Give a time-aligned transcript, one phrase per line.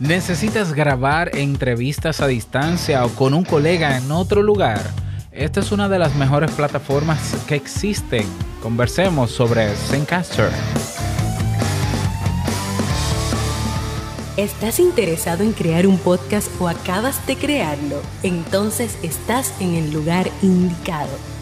[0.00, 4.80] ¿Necesitas grabar entrevistas a distancia o con un colega en otro lugar?
[5.30, 8.24] Esta es una de las mejores plataformas que existen.
[8.62, 10.48] Conversemos sobre Zencaster.
[14.38, 18.00] ¿Estás interesado en crear un podcast o acabas de crearlo?
[18.22, 21.39] Entonces estás en el lugar indicado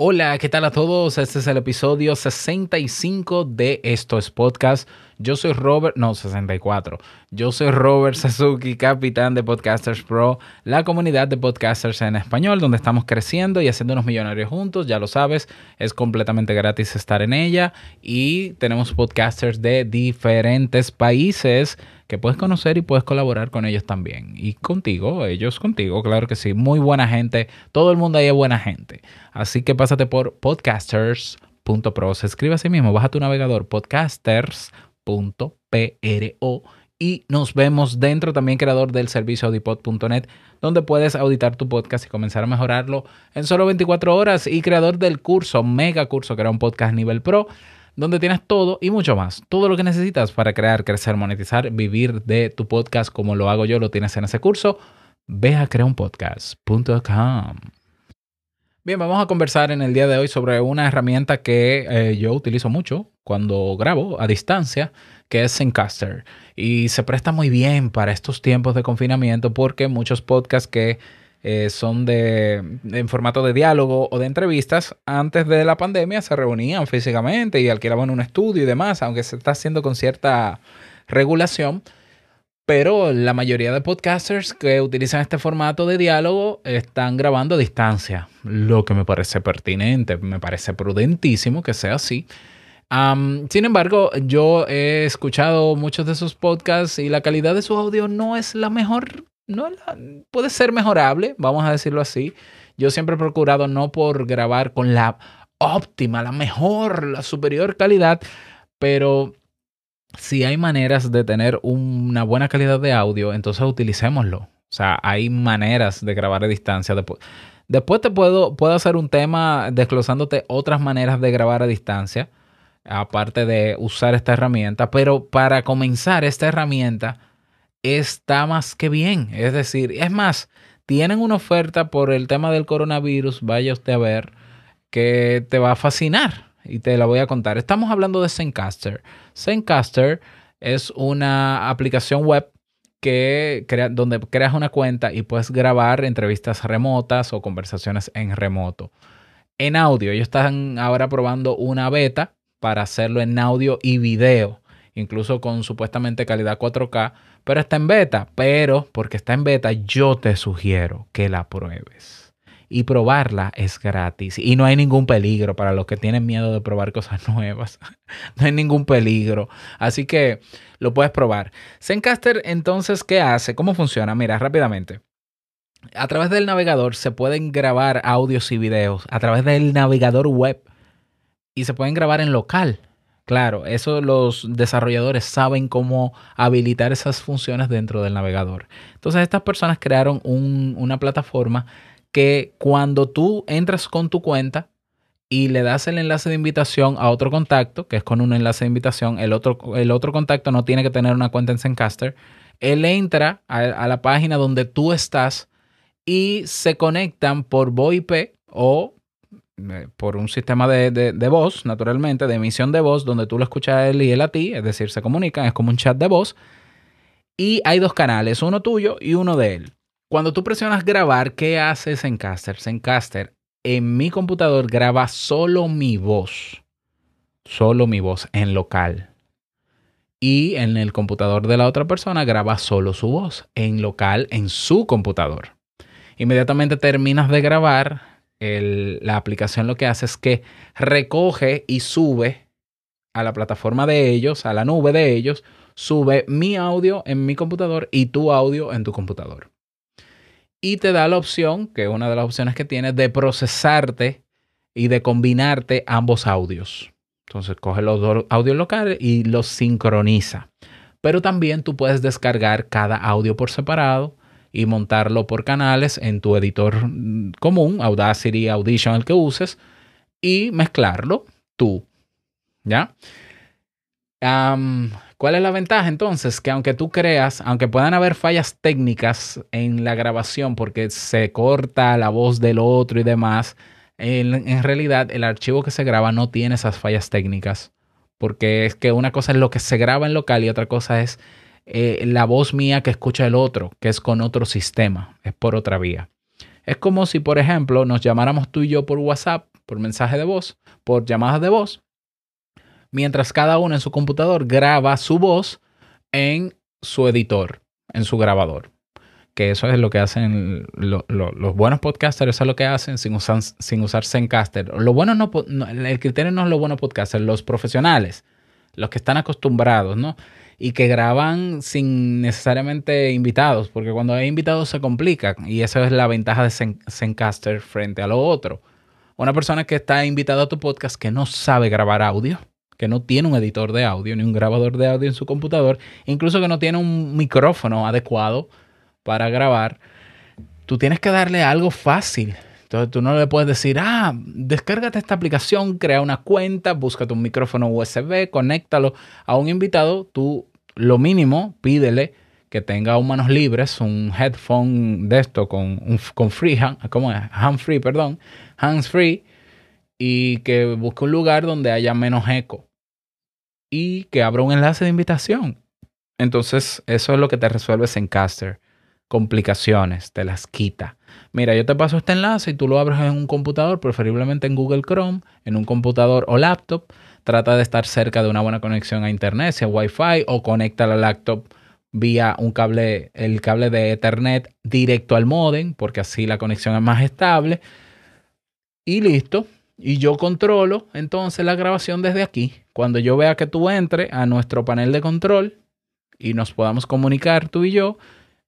[0.00, 1.18] Hola, ¿qué tal a todos?
[1.18, 4.88] Este es el episodio 65 de Esto es Podcast.
[5.20, 6.98] Yo soy Robert, no, 64.
[7.32, 12.76] Yo soy Robert Sasuki, capitán de Podcasters Pro, la comunidad de podcasters en español, donde
[12.76, 14.86] estamos creciendo y haciéndonos millonarios juntos.
[14.86, 15.48] Ya lo sabes,
[15.80, 22.78] es completamente gratis estar en ella y tenemos podcasters de diferentes países que puedes conocer
[22.78, 24.34] y puedes colaborar con ellos también.
[24.36, 26.54] Y contigo, ellos contigo, claro que sí.
[26.54, 27.48] Muy buena gente.
[27.72, 29.02] Todo el mundo ahí es buena gente.
[29.32, 32.14] Así que pásate por podcasters.pro.
[32.14, 32.92] Se escribe así mismo.
[32.92, 34.87] Baja tu navegador podcasters.pro
[36.98, 40.26] y nos vemos dentro también creador del servicio audipod.net
[40.60, 44.98] donde puedes auditar tu podcast y comenzar a mejorarlo en solo 24 horas y creador
[44.98, 47.46] del curso, mega curso que era un podcast nivel pro
[47.94, 49.42] donde tienes todo y mucho más.
[49.48, 53.64] Todo lo que necesitas para crear, crecer, monetizar, vivir de tu podcast como lo hago
[53.64, 54.78] yo, lo tienes en ese curso.
[55.26, 57.56] Ve a creaunpodcast.com.
[58.88, 62.32] Bien, vamos a conversar en el día de hoy sobre una herramienta que eh, yo
[62.32, 64.92] utilizo mucho cuando grabo a distancia,
[65.28, 66.24] que es Zencaster.
[66.56, 70.98] Y se presta muy bien para estos tiempos de confinamiento porque muchos podcasts que
[71.42, 76.34] eh, son de, en formato de diálogo o de entrevistas, antes de la pandemia se
[76.34, 80.60] reunían físicamente y alquilaban un estudio y demás, aunque se está haciendo con cierta
[81.08, 81.82] regulación.
[82.68, 88.28] Pero la mayoría de podcasters que utilizan este formato de diálogo están grabando a distancia,
[88.44, 92.26] lo que me parece pertinente, me parece prudentísimo que sea así.
[92.90, 98.06] sin embargo, yo he escuchado muchos de esos podcasts y la calidad de su audio
[98.06, 99.70] no es la mejor no
[100.30, 102.34] puede ser mejorable, vamos a decirlo así.
[102.76, 105.16] Yo siempre he procurado no por grabar con la
[105.56, 108.20] óptima, la mejor, la superior calidad,
[108.78, 109.32] pero
[110.16, 114.38] si hay maneras de tener una buena calidad de audio, entonces utilicémoslo.
[114.38, 116.94] O sea, hay maneras de grabar a distancia.
[116.94, 117.20] Después,
[117.68, 122.28] después te puedo, puedo hacer un tema desglosándote otras maneras de grabar a distancia,
[122.84, 124.90] aparte de usar esta herramienta.
[124.90, 127.18] Pero para comenzar, esta herramienta
[127.82, 129.30] está más que bien.
[129.32, 130.48] Es decir, es más,
[130.86, 134.32] tienen una oferta por el tema del coronavirus, vaya usted a ver,
[134.90, 137.58] que te va a fascinar y te la voy a contar.
[137.58, 139.02] Estamos hablando de Zencaster.
[139.38, 140.20] Zencaster
[140.60, 142.50] es una aplicación web
[143.00, 148.90] que crea, donde creas una cuenta y puedes grabar entrevistas remotas o conversaciones en remoto.
[149.56, 154.60] En audio, ellos están ahora probando una beta para hacerlo en audio y video,
[154.94, 157.12] incluso con supuestamente calidad 4K
[157.48, 158.28] pero está en beta.
[158.34, 162.27] Pero porque está en beta, yo te sugiero que la pruebes.
[162.68, 164.38] Y probarla es gratis.
[164.38, 167.78] Y no hay ningún peligro para los que tienen miedo de probar cosas nuevas.
[168.36, 169.48] no hay ningún peligro.
[169.78, 170.40] Así que
[170.78, 171.52] lo puedes probar.
[171.80, 173.54] Zencaster, entonces, ¿qué hace?
[173.54, 174.14] ¿Cómo funciona?
[174.14, 175.00] Mira, rápidamente.
[175.94, 179.04] A través del navegador se pueden grabar audios y videos.
[179.10, 180.62] A través del navegador web.
[181.54, 182.80] Y se pueden grabar en local.
[183.28, 188.68] Claro, eso los desarrolladores saben cómo habilitar esas funciones dentro del navegador.
[188.94, 191.66] Entonces estas personas crearon una plataforma
[192.12, 194.68] que cuando tú entras con tu cuenta
[195.28, 198.64] y le das el enlace de invitación a otro contacto, que es con un enlace
[198.64, 202.14] de invitación, el otro, el otro contacto no tiene que tener una cuenta en Zencaster,
[202.60, 205.48] él entra a, la página donde tú estás
[206.04, 208.94] y se conectan por VoIP o
[209.96, 213.88] por un sistema de, voz, naturalmente, de emisión de voz, donde tú lo escuchas a
[213.88, 216.36] él y él a ti, es decir, se comunican, es como un chat de voz.
[217.36, 219.72] Y hay dos canales, uno tuyo y uno de él.
[220.10, 222.58] Cuando tú presionas grabar, ¿qué hace Zencaster?
[222.58, 226.64] Zencaster en mi computador graba solo mi voz,
[227.44, 229.10] solo mi voz en local.
[230.18, 234.48] Y en el computador de la otra persona graba solo su voz en local en
[234.48, 235.58] su computador.
[236.16, 240.42] Inmediatamente terminas de grabar, la aplicación lo que hace es que
[240.74, 242.48] recoge y sube
[243.12, 245.44] a la plataforma de ellos, a la nube de ellos,
[245.74, 249.50] sube mi audio en mi computador y tu audio en tu computador.
[250.60, 254.22] Y te da la opción, que es una de las opciones que tiene, de procesarte
[254.74, 256.92] y de combinarte ambos audios.
[257.28, 260.48] Entonces coge los dos audios locales y los sincroniza.
[261.00, 264.16] Pero también tú puedes descargar cada audio por separado
[264.50, 266.74] y montarlo por canales en tu editor
[267.38, 269.58] común, Audacity, Audition, el que uses,
[270.20, 271.24] y mezclarlo
[271.56, 271.84] tú.
[272.64, 272.94] ¿Ya?
[275.18, 276.40] ¿Cuál es la ventaja entonces?
[276.40, 281.96] Que aunque tú creas, aunque puedan haber fallas técnicas en la grabación porque se corta
[281.98, 283.56] la voz del otro y demás,
[283.98, 287.72] en, realidad el archivo que se graba no tiene esas fallas técnicas.
[288.16, 291.00] Porque es que una cosa es lo que se graba en local y otra cosa
[291.02, 291.18] es
[291.66, 295.56] eh, la voz mía que escucha el otro, que es con otro sistema, es por
[295.56, 296.10] otra vía.
[296.64, 300.24] Es como si, por ejemplo, nos llamáramos tú y yo por WhatsApp, por mensaje de
[300.24, 301.82] voz, por llamadas de voz,
[302.90, 305.60] mientras cada uno en su computador graba su voz
[306.12, 307.60] en su editor,
[307.92, 308.70] en su grabador
[309.38, 313.14] que eso es lo que hacen los buenos podcasters, eso es lo que hacen sin
[313.14, 314.74] usar, sin usar Zencaster.
[314.76, 315.30] Lo bueno no,
[315.68, 318.24] el criterio no es los buenos podcasters, los profesionales,
[318.74, 320.16] los que están acostumbrados, ¿no?
[320.58, 325.92] Y que graban sin necesariamente invitados, porque cuando hay invitados se complica y esa es
[325.92, 326.50] la ventaja de
[326.90, 328.60] Zencaster frente a lo otro.
[329.14, 332.40] Una persona que está invitada a tu podcast que no sabe grabar audio,
[332.78, 335.78] que no tiene un editor de audio ni un grabador de audio en su computador,
[336.06, 338.48] incluso que no tiene un micrófono adecuado
[339.02, 339.80] para grabar,
[340.64, 342.36] tú tienes que darle algo fácil.
[342.62, 347.22] Entonces tú no le puedes decir, ah, descárgate esta aplicación, crea una cuenta, búscate un
[347.22, 348.94] micrófono USB, conéctalo
[349.26, 350.04] a un invitado.
[350.04, 352.14] Tú lo mínimo, pídele
[352.48, 356.58] que tenga manos libres, un headphone de esto con, con free,
[356.90, 357.22] ¿cómo es?
[357.32, 358.20] Hand free, perdón,
[358.56, 359.24] hands free,
[359.98, 362.67] y que busque un lugar donde haya menos eco
[363.70, 365.58] y que abra un enlace de invitación.
[366.18, 368.60] Entonces, eso es lo que te resuelves en Caster
[369.08, 370.96] complicaciones, te las quita.
[371.32, 374.54] Mira, yo te paso este enlace y tú lo abres en un computador, preferiblemente en
[374.54, 376.84] Google Chrome, en un computador o laptop.
[377.24, 380.96] Trata de estar cerca de una buena conexión a internet, sea Wi-Fi o conecta la
[380.96, 381.46] laptop
[381.90, 386.82] vía un cable, el cable de Ethernet directo al modem, porque así la conexión es
[386.82, 387.60] más estable.
[388.84, 389.46] Y listo.
[389.78, 392.52] Y yo controlo entonces la grabación desde aquí.
[392.72, 395.58] Cuando yo vea que tú entres a nuestro panel de control
[396.18, 397.96] y nos podamos comunicar tú y yo,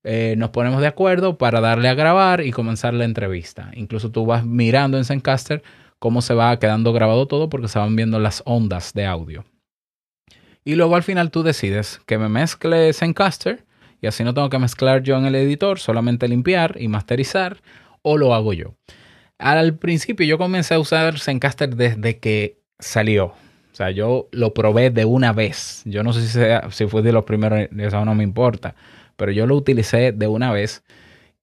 [0.03, 3.71] eh, nos ponemos de acuerdo para darle a grabar y comenzar la entrevista.
[3.75, 5.62] Incluso tú vas mirando en Zencaster
[6.00, 9.44] cómo se va quedando grabado todo porque se van viendo las ondas de audio.
[10.65, 13.65] Y luego al final tú decides que me mezcle Zencaster
[14.00, 17.59] y así no tengo que mezclar yo en el editor, solamente limpiar y masterizar
[18.03, 18.75] o lo hago yo.
[19.40, 23.26] Al principio yo comencé a usar Zencaster desde que salió.
[23.72, 25.82] O sea, yo lo probé de una vez.
[25.84, 28.75] Yo no sé si, fue de los primeros, eso no me importa
[29.20, 30.82] pero yo lo utilicé de una vez.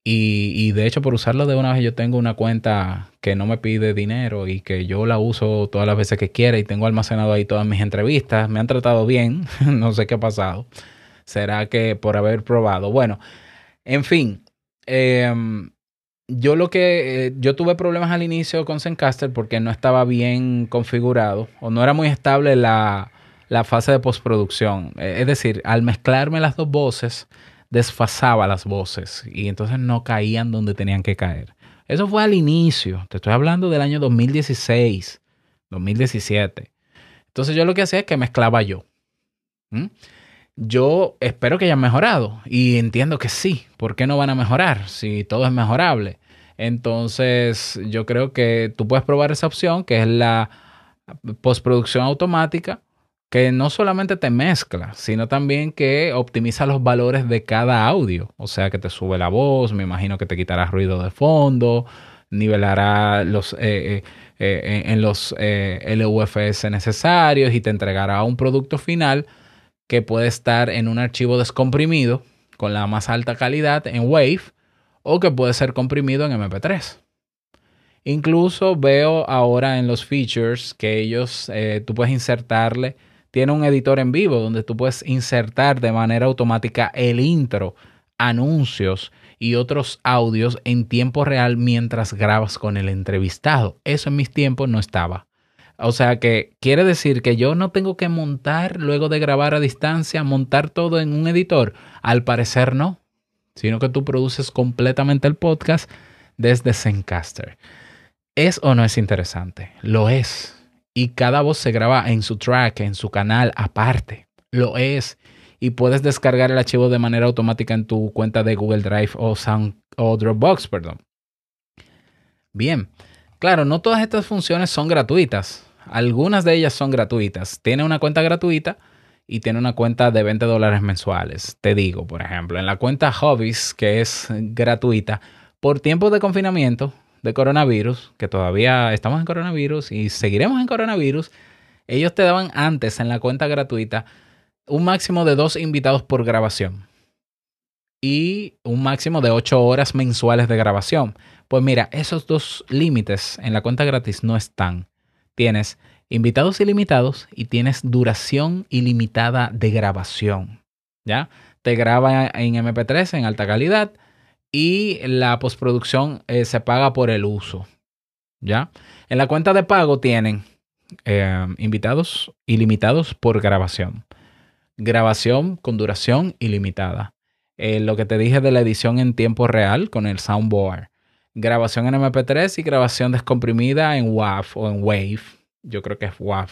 [0.03, 3.57] Y, de hecho, por usarlo de una vez, yo tengo una cuenta que no me
[3.57, 7.33] pide dinero y que yo la uso todas las veces que quiera y tengo almacenado
[7.33, 8.49] ahí todas mis entrevistas.
[8.49, 10.65] Me han tratado bien, no sé qué ha pasado.
[11.25, 12.91] ¿Será que por haber probado?
[12.91, 13.19] Bueno,
[13.85, 14.43] en fin,
[14.87, 15.71] em,
[16.27, 20.67] yo lo que eh, yo tuve problemas al inicio con Zencaster porque no estaba bien
[20.67, 23.11] configurado o no era muy estable la,
[23.49, 24.93] la fase de postproducción.
[24.97, 27.27] Es decir, al mezclarme las dos voces,
[27.69, 31.55] desfasaba las voces y entonces no caían donde tenían que caer.
[31.87, 35.21] Eso fue al inicio, te estoy hablando del año 2016,
[35.69, 36.71] 2017.
[37.27, 38.83] Entonces yo lo que hacía es que mezclaba yo.
[40.57, 43.67] Yo espero que hayan mejorado y entiendo que sí.
[43.77, 46.17] ¿Por qué no van a mejorar si todo es mejorable?
[46.57, 50.49] Entonces yo creo que tú puedes probar esa opción que es la
[51.41, 52.81] postproducción automática
[53.29, 58.33] que no solamente te mezcla, sino también que optimiza los valores de cada audio.
[58.37, 61.85] O sea, que te sube la voz, me imagino que te quitará ruido de fondo,
[62.29, 64.03] nivelará los, eh, eh,
[64.39, 69.27] eh, en los LUFS necesarios y te entregará un producto final
[69.87, 72.23] que puede estar en un archivo descomprimido
[72.57, 74.41] con la más alta calidad en WAVE
[75.03, 76.97] o que puede ser comprimido en MP3.
[78.03, 81.51] Incluso veo ahora en los features que ellos,
[81.85, 82.95] tú puedes insertarle
[83.31, 87.75] tiene un editor en vivo donde tú puedes insertar de manera automática el intro,
[88.17, 93.79] anuncios y otros audios en tiempo real mientras grabas con el entrevistado.
[93.83, 95.26] Eso en mis tiempos no estaba.
[95.77, 99.59] O sea que quiere decir que yo no tengo que montar luego de grabar a
[99.59, 101.73] distancia, montar todo en un editor.
[102.01, 102.99] Al parecer no,
[103.55, 105.89] sino que tú produces completamente el podcast
[106.37, 107.57] desde Zencaster.
[108.35, 109.71] ¿Es o no es interesante?
[109.81, 110.57] Lo es
[110.97, 114.27] y cada voz se graba en su track, en su canal aparte.
[114.49, 115.19] Lo es.
[115.59, 119.35] y puedes descargar el archivo de manera automática en tu cuenta de Google Drive o,
[119.35, 120.67] Sound, o Dropbox.
[120.67, 121.01] Perdón.
[122.51, 122.89] Bien,
[123.37, 125.66] claro, no todas estas funciones son gratuitas.
[125.91, 127.59] Algunas de ellas son gratuitas.
[127.61, 128.77] Tiene una cuenta gratuita
[129.27, 131.57] y tiene una cuenta de 20 dólares mensuales.
[131.61, 135.21] Te digo, por ejemplo, en la cuenta Hobbies, que es gratuita,
[135.59, 141.31] por tiempo de confinamiento de coronavirus, que todavía estamos en coronavirus y seguiremos en coronavirus,
[141.87, 144.05] ellos te daban antes en la cuenta gratuita
[144.67, 146.87] un máximo de dos invitados por grabación
[148.01, 151.17] y un máximo de ocho horas mensuales de grabación.
[151.47, 154.87] Pues mira, esos dos límites en la cuenta gratis no están.
[155.37, 155.77] Tienes
[156.09, 160.63] invitados ilimitados y tienes duración ilimitada de grabación.
[161.05, 161.29] ¿Ya?
[161.61, 163.91] Te graba en MP3 en alta calidad
[164.51, 167.67] y la postproducción eh, se paga por el uso.
[168.41, 168.71] ¿Ya?
[169.09, 170.43] En la cuenta de pago tienen
[171.05, 174.05] eh, invitados ilimitados por grabación.
[174.75, 177.13] Grabación con duración ilimitada.
[177.57, 180.89] Eh, lo que te dije de la edición en tiempo real con el soundboard.
[181.39, 185.19] Grabación en MP3 y grabación descomprimida en WAV o en WAVE.
[185.61, 186.49] Yo creo que es WAV.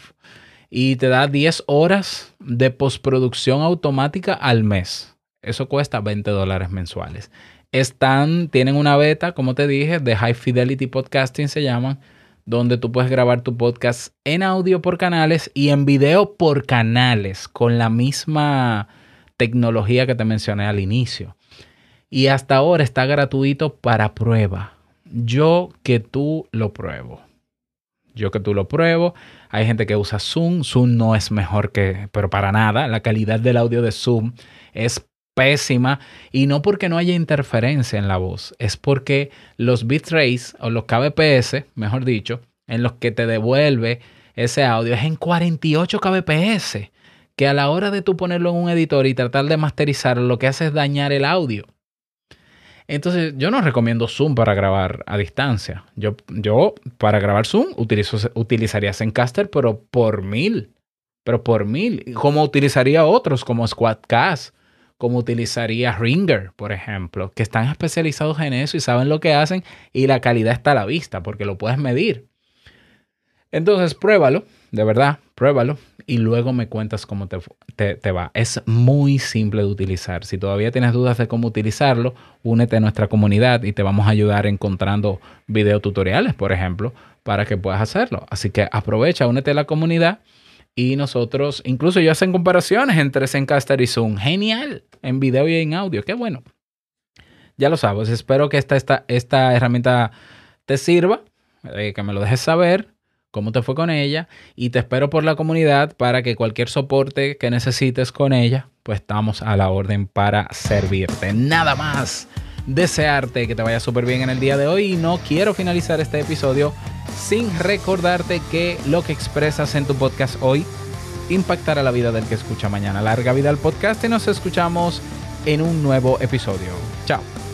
[0.69, 5.17] Y te da 10 horas de postproducción automática al mes.
[5.41, 7.31] Eso cuesta 20 dólares mensuales.
[7.71, 11.99] Están, tienen una beta, como te dije, de High Fidelity Podcasting se llaman,
[12.45, 17.47] donde tú puedes grabar tu podcast en audio por canales y en video por canales
[17.47, 18.87] con la misma
[19.35, 21.35] tecnología que te mencioné al inicio.
[22.07, 24.75] Y hasta ahora está gratuito para prueba.
[25.17, 27.22] Yo que tú lo pruebo.
[28.13, 29.13] Yo que tú lo pruebo.
[29.50, 30.63] Hay gente que usa Zoom.
[30.63, 32.88] Zoom no es mejor que, pero para nada.
[32.88, 34.34] La calidad del audio de Zoom
[34.74, 36.00] es pésima
[36.31, 40.86] y no porque no haya interferencia en la voz, es porque los bitrates o los
[40.86, 44.00] kbps, mejor dicho, en los que te devuelve
[44.36, 46.89] ese audio es en 48 kbps,
[47.36, 50.39] que a la hora de tú ponerlo en un editor y tratar de masterizarlo, lo
[50.39, 51.65] que hace es dañar el audio.
[52.87, 55.85] Entonces, yo no recomiendo Zoom para grabar a distancia.
[55.95, 60.71] Yo, yo para grabar Zoom utilizo, utilizaría Zencaster, pero por mil.
[61.23, 62.13] Pero por mil.
[62.13, 64.55] Como utilizaría otros, como Squadcast
[64.97, 69.63] como utilizaría Ringer, por ejemplo, que están especializados en eso y saben lo que hacen
[69.91, 72.27] y la calidad está a la vista porque lo puedes medir.
[73.51, 75.77] Entonces, pruébalo, de verdad, pruébalo
[76.07, 78.31] y luego me cuentas cómo te, te, va.
[78.33, 80.25] Es muy simple de utilizar.
[80.25, 84.12] Si todavía tienes dudas de cómo utilizarlo, únete a nuestra comunidad y te vamos a
[84.12, 86.93] ayudar encontrando videotutoriales, por ejemplo,
[87.24, 88.25] para que puedas hacerlo.
[88.29, 90.19] Así que aprovecha, únete a la comunidad
[90.75, 94.17] y nosotros, incluso yo hacen comparaciones entre Zencaster y Zoom.
[94.17, 96.03] Genial, en video y en audio.
[96.03, 96.43] Qué bueno.
[97.57, 98.09] Ya lo sabes.
[98.09, 100.12] Espero que esta, esta, esta herramienta
[100.65, 101.21] te sirva,
[101.75, 102.94] eh, que me lo dejes saber
[103.35, 107.35] cómo te fue con ella y te espero por la comunidad para que cualquier soporte
[107.35, 111.33] que necesites con ella, pues estamos a la orden para servirte.
[111.33, 112.29] Nada más
[112.65, 115.99] desearte que te vaya súper bien en el día de hoy y no quiero finalizar
[115.99, 116.73] este episodio
[117.13, 120.65] sin recordarte que lo que expresas en tu podcast hoy
[121.29, 123.01] impactará la vida del que escucha mañana.
[123.01, 125.01] Larga vida al podcast y nos escuchamos
[125.45, 126.69] en un nuevo episodio.
[127.05, 127.44] Chao.